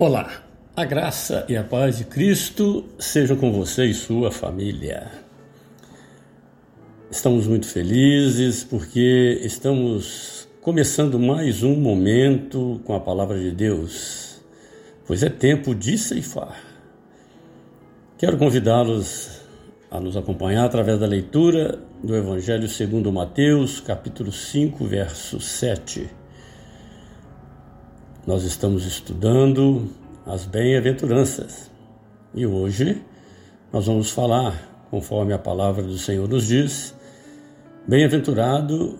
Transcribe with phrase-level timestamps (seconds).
[0.00, 0.44] Olá,
[0.76, 5.10] a graça e a paz de Cristo sejam com você e sua família.
[7.10, 14.40] Estamos muito felizes porque estamos começando mais um momento com a palavra de Deus,
[15.04, 16.62] pois é tempo de ceifar.
[18.16, 19.40] Quero convidá-los
[19.90, 26.27] a nos acompanhar através da leitura do Evangelho segundo Mateus, capítulo 5, verso 7
[28.28, 29.88] nós estamos estudando
[30.26, 31.70] as bem-aventuranças
[32.34, 33.02] e hoje
[33.72, 36.94] nós vamos falar, conforme a palavra do Senhor nos diz,
[37.86, 38.96] bem-aventurados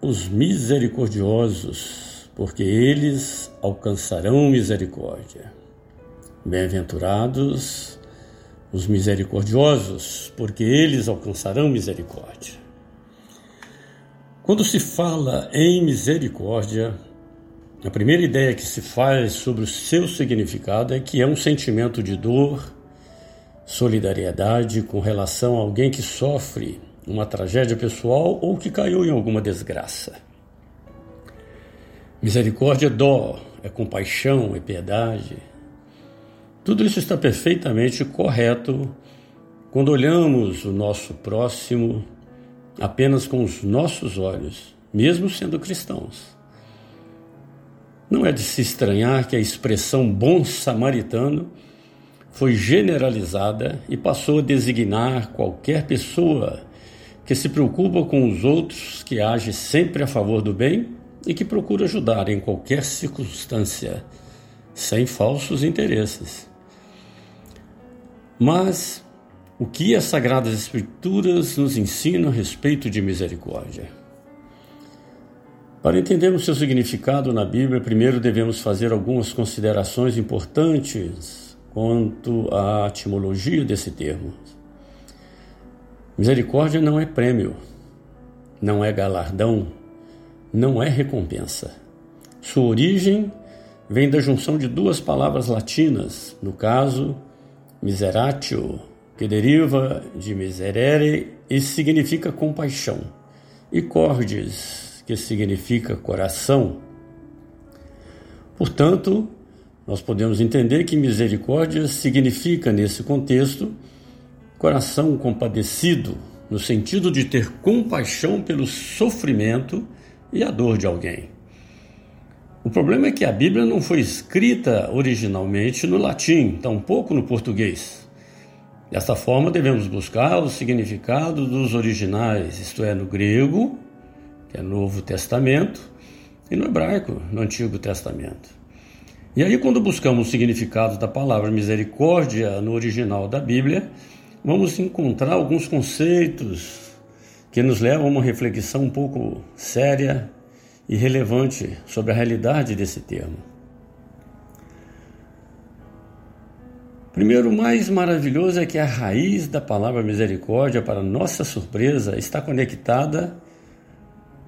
[0.00, 5.52] os misericordiosos, porque eles alcançarão misericórdia.
[6.44, 7.98] Bem-aventurados
[8.72, 12.54] os misericordiosos, porque eles alcançarão misericórdia.
[14.44, 17.07] Quando se fala em misericórdia,
[17.84, 22.02] a primeira ideia que se faz sobre o seu significado é que é um sentimento
[22.02, 22.74] de dor,
[23.64, 29.40] solidariedade com relação a alguém que sofre uma tragédia pessoal ou que caiu em alguma
[29.40, 30.16] desgraça.
[32.20, 35.36] Misericórdia é dó, é compaixão, é piedade.
[36.64, 38.92] Tudo isso está perfeitamente correto
[39.70, 42.04] quando olhamos o nosso próximo
[42.80, 46.37] apenas com os nossos olhos, mesmo sendo cristãos.
[48.10, 51.50] Não é de se estranhar que a expressão bom samaritano
[52.30, 56.60] foi generalizada e passou a designar qualquer pessoa
[57.26, 61.44] que se preocupa com os outros, que age sempre a favor do bem e que
[61.44, 64.02] procura ajudar em qualquer circunstância,
[64.72, 66.48] sem falsos interesses.
[68.38, 69.04] Mas
[69.58, 73.97] o que as Sagradas Escrituras nos ensinam a respeito de misericórdia?
[75.82, 83.64] Para entendermos seu significado na Bíblia, primeiro devemos fazer algumas considerações importantes quanto à etimologia
[83.64, 84.34] desse termo.
[86.16, 87.56] Misericórdia não é prêmio,
[88.60, 89.68] não é galardão,
[90.52, 91.76] não é recompensa.
[92.40, 93.30] Sua origem
[93.88, 97.14] vem da junção de duas palavras latinas, no caso,
[97.80, 98.80] miseratio,
[99.16, 102.98] que deriva de miserere e significa compaixão,
[103.70, 106.82] e cordis, que significa coração.
[108.58, 109.26] Portanto,
[109.86, 113.74] nós podemos entender que misericórdia significa, nesse contexto,
[114.58, 116.18] coração compadecido,
[116.50, 119.88] no sentido de ter compaixão pelo sofrimento
[120.30, 121.30] e a dor de alguém.
[122.62, 128.06] O problema é que a Bíblia não foi escrita originalmente no latim, tampouco no português.
[128.90, 133.87] Dessa forma, devemos buscar o significado dos originais, isto é, no grego
[134.48, 135.80] que é Novo Testamento,
[136.50, 138.48] e no hebraico, no Antigo Testamento.
[139.36, 143.90] E aí, quando buscamos o significado da palavra misericórdia no original da Bíblia,
[144.44, 146.92] vamos encontrar alguns conceitos
[147.52, 150.30] que nos levam a uma reflexão um pouco séria
[150.88, 153.36] e relevante sobre a realidade desse termo.
[157.12, 162.40] Primeiro, o mais maravilhoso é que a raiz da palavra misericórdia, para nossa surpresa, está
[162.40, 163.36] conectada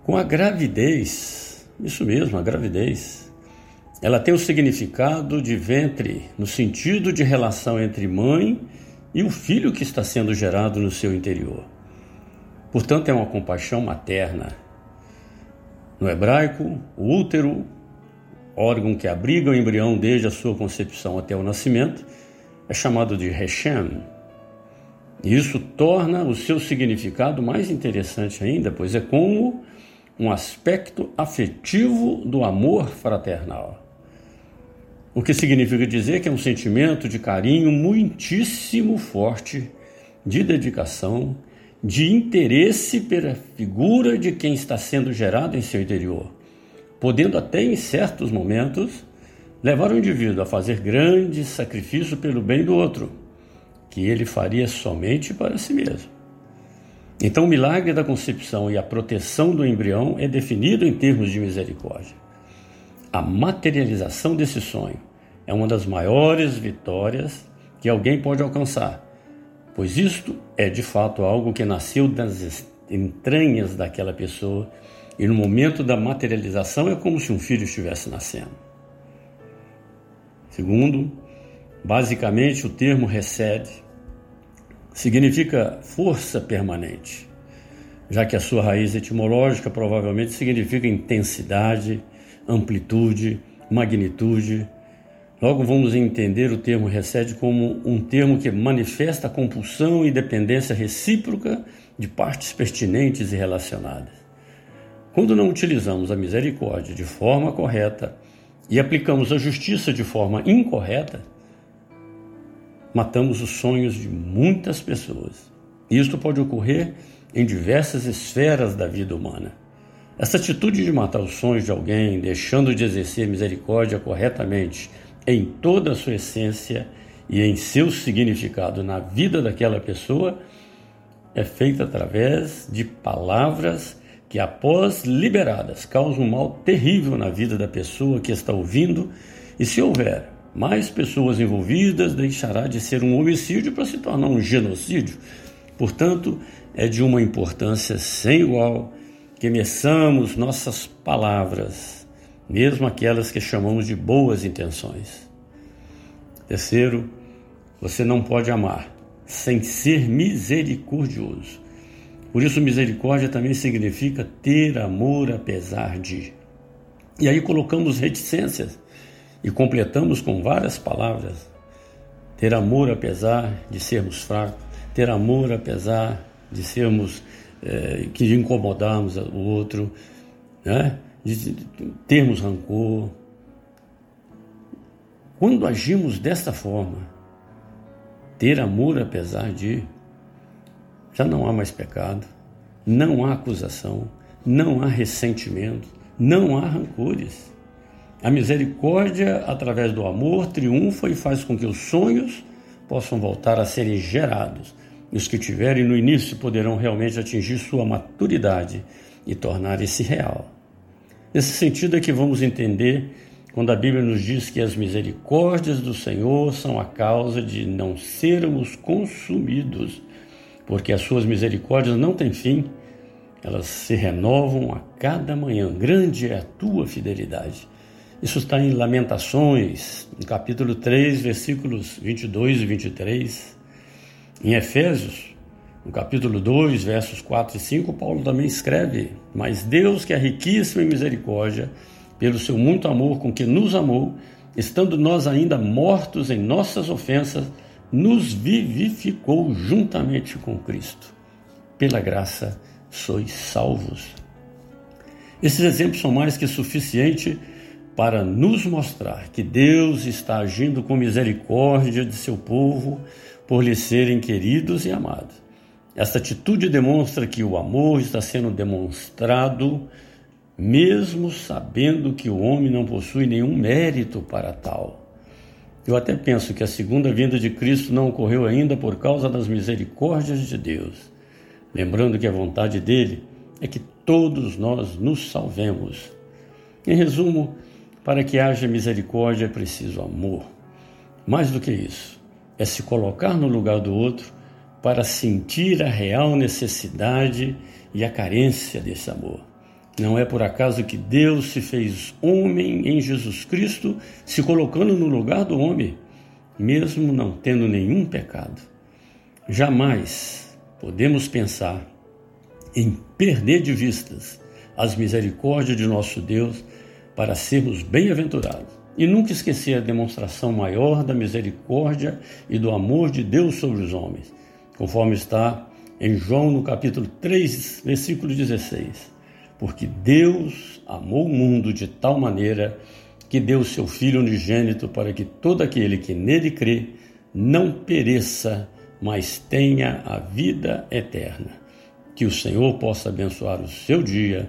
[0.05, 3.31] com a gravidez, isso mesmo, a gravidez.
[4.03, 8.61] Ela tem o significado de ventre, no sentido de relação entre mãe
[9.15, 11.65] e o filho que está sendo gerado no seu interior.
[12.72, 14.56] Portanto, é uma compaixão materna.
[15.99, 17.67] No hebraico, o útero,
[18.56, 22.06] órgão que abriga o embrião desde a sua concepção até o nascimento,
[22.69, 24.03] é chamado de Rechem.
[25.22, 29.62] Isso torna o seu significado mais interessante ainda, pois é como
[30.20, 33.82] um aspecto afetivo do amor fraternal.
[35.14, 39.70] O que significa dizer que é um sentimento de carinho muitíssimo forte,
[40.25, 41.34] de dedicação,
[41.82, 46.31] de interesse pela figura de quem está sendo gerado em seu interior,
[47.00, 49.06] podendo até em certos momentos
[49.62, 53.11] levar o indivíduo a fazer grandes sacrifícios pelo bem do outro,
[53.88, 56.19] que ele faria somente para si mesmo.
[57.22, 61.38] Então, o milagre da concepção e a proteção do embrião é definido em termos de
[61.38, 62.17] misericórdia.
[63.12, 64.99] A materialização desse sonho
[65.46, 67.44] é uma das maiores vitórias
[67.81, 69.05] que alguém pode alcançar,
[69.75, 74.70] pois isto é de fato algo que nasceu das entranhas daquela pessoa
[75.19, 78.50] e no momento da materialização é como se um filho estivesse nascendo.
[80.49, 81.11] Segundo,
[81.84, 83.69] basicamente o termo recebe
[84.92, 87.28] significa força permanente,
[88.10, 92.02] já que a sua raiz etimológica provavelmente significa intensidade,
[92.48, 93.40] amplitude,
[93.70, 94.69] magnitude,
[95.40, 100.75] Logo vamos entender o termo recede como um termo que manifesta a compulsão e dependência
[100.75, 101.64] recíproca
[101.98, 104.12] de partes pertinentes e relacionadas.
[105.14, 108.14] Quando não utilizamos a misericórdia de forma correta
[108.69, 111.22] e aplicamos a justiça de forma incorreta,
[112.94, 115.50] matamos os sonhos de muitas pessoas.
[115.90, 116.94] Isto pode ocorrer
[117.34, 119.52] em diversas esferas da vida humana.
[120.19, 124.90] Essa atitude de matar os sonhos de alguém, deixando de exercer misericórdia corretamente
[125.26, 126.88] em toda a sua essência
[127.28, 130.38] e em seu significado na vida daquela pessoa,
[131.34, 137.69] é feita através de palavras que, após liberadas, causam um mal terrível na vida da
[137.69, 139.10] pessoa que está ouvindo,
[139.58, 144.41] e se houver mais pessoas envolvidas, deixará de ser um homicídio para se tornar um
[144.41, 145.17] genocídio.
[145.79, 146.38] Portanto,
[146.75, 148.93] é de uma importância sem igual
[149.38, 152.06] que meçamos nossas palavras,
[152.49, 155.29] mesmo aquelas que chamamos de boas intenções.
[156.49, 157.08] Terceiro,
[157.81, 158.94] você não pode amar
[159.25, 161.61] sem ser misericordioso.
[162.32, 166.32] Por isso, misericórdia também significa ter amor apesar de.
[167.20, 168.80] E aí colocamos reticências
[169.42, 171.50] e completamos com várias palavras:
[172.37, 174.62] ter amor apesar de sermos fracos,
[174.94, 176.20] ter amor apesar
[176.50, 177.22] de sermos
[177.62, 179.92] é, que incomodarmos o outro,
[180.64, 180.98] né?
[181.25, 181.54] de
[182.06, 183.10] termos rancor.
[185.38, 186.98] Quando agimos desta forma,
[188.38, 189.82] ter amor apesar de,
[191.12, 192.26] já não há mais pecado,
[192.87, 194.08] não há acusação,
[194.44, 195.88] não há ressentimento,
[196.19, 197.50] não há rancores.
[198.22, 202.44] A misericórdia, através do amor, triunfa e faz com que os sonhos
[202.88, 204.75] possam voltar a serem gerados
[205.12, 208.84] os que tiverem no início poderão realmente atingir sua maturidade
[209.26, 210.50] e tornar-se real.
[211.34, 213.11] Nesse sentido é que vamos entender
[213.52, 217.96] quando a Bíblia nos diz que as misericórdias do Senhor são a causa de não
[217.96, 220.00] sermos consumidos,
[220.64, 222.66] porque as suas misericórdias não têm fim,
[223.43, 225.73] elas se renovam a cada manhã.
[225.73, 227.66] Grande é a tua fidelidade.
[228.22, 233.56] Isso está em Lamentações, no capítulo 3, versículos 22 e 23.
[234.44, 235.34] Em Efésios,
[235.87, 240.82] no capítulo 2, versos 4 e 5, Paulo também escreve: Mas Deus, que é riquíssimo
[240.82, 241.70] em misericórdia,
[242.19, 244.14] pelo seu muito amor com que nos amou,
[244.55, 247.46] estando nós ainda mortos em nossas ofensas,
[247.90, 251.14] nos vivificou juntamente com Cristo.
[251.78, 254.08] Pela graça sois salvos.
[255.43, 257.38] Esses exemplos são mais que suficientes
[258.00, 262.99] para nos mostrar que Deus está agindo com misericórdia de seu povo
[263.47, 265.35] por lhe serem queridos e amados.
[265.94, 269.87] Esta atitude demonstra que o amor está sendo demonstrado
[270.56, 275.14] mesmo sabendo que o homem não possui nenhum mérito para tal.
[275.87, 279.47] Eu até penso que a segunda vinda de Cristo não ocorreu ainda por causa das
[279.47, 281.12] misericórdias de Deus.
[281.75, 283.25] Lembrando que a vontade dele
[283.61, 286.11] é que todos nós nos salvemos.
[286.87, 287.56] Em resumo,
[288.05, 290.44] para que haja misericórdia é preciso amor.
[291.26, 292.20] Mais do que isso,
[292.58, 294.32] é se colocar no lugar do outro
[294.82, 297.56] para sentir a real necessidade
[297.93, 299.41] e a carência desse amor.
[299.99, 305.06] Não é por acaso que Deus se fez homem em Jesus Cristo, se colocando no
[305.06, 305.99] lugar do homem,
[306.58, 308.62] mesmo não tendo nenhum pecado.
[309.49, 311.87] Jamais podemos pensar
[312.75, 314.40] em perder de vistas
[314.76, 316.64] as misericórdias de nosso Deus
[317.21, 323.23] para sermos bem-aventurados e nunca esquecer a demonstração maior da misericórdia e do amor de
[323.23, 324.33] Deus sobre os homens,
[324.79, 325.69] conforme está
[326.00, 329.12] em João no capítulo 3, versículo 16.
[329.59, 332.79] Porque Deus amou o mundo de tal maneira
[333.29, 336.87] que deu seu Filho unigênito para que todo aquele que nele crê
[337.35, 338.67] não pereça,
[338.99, 341.50] mas tenha a vida eterna.
[342.17, 344.49] Que o Senhor possa abençoar o seu dia,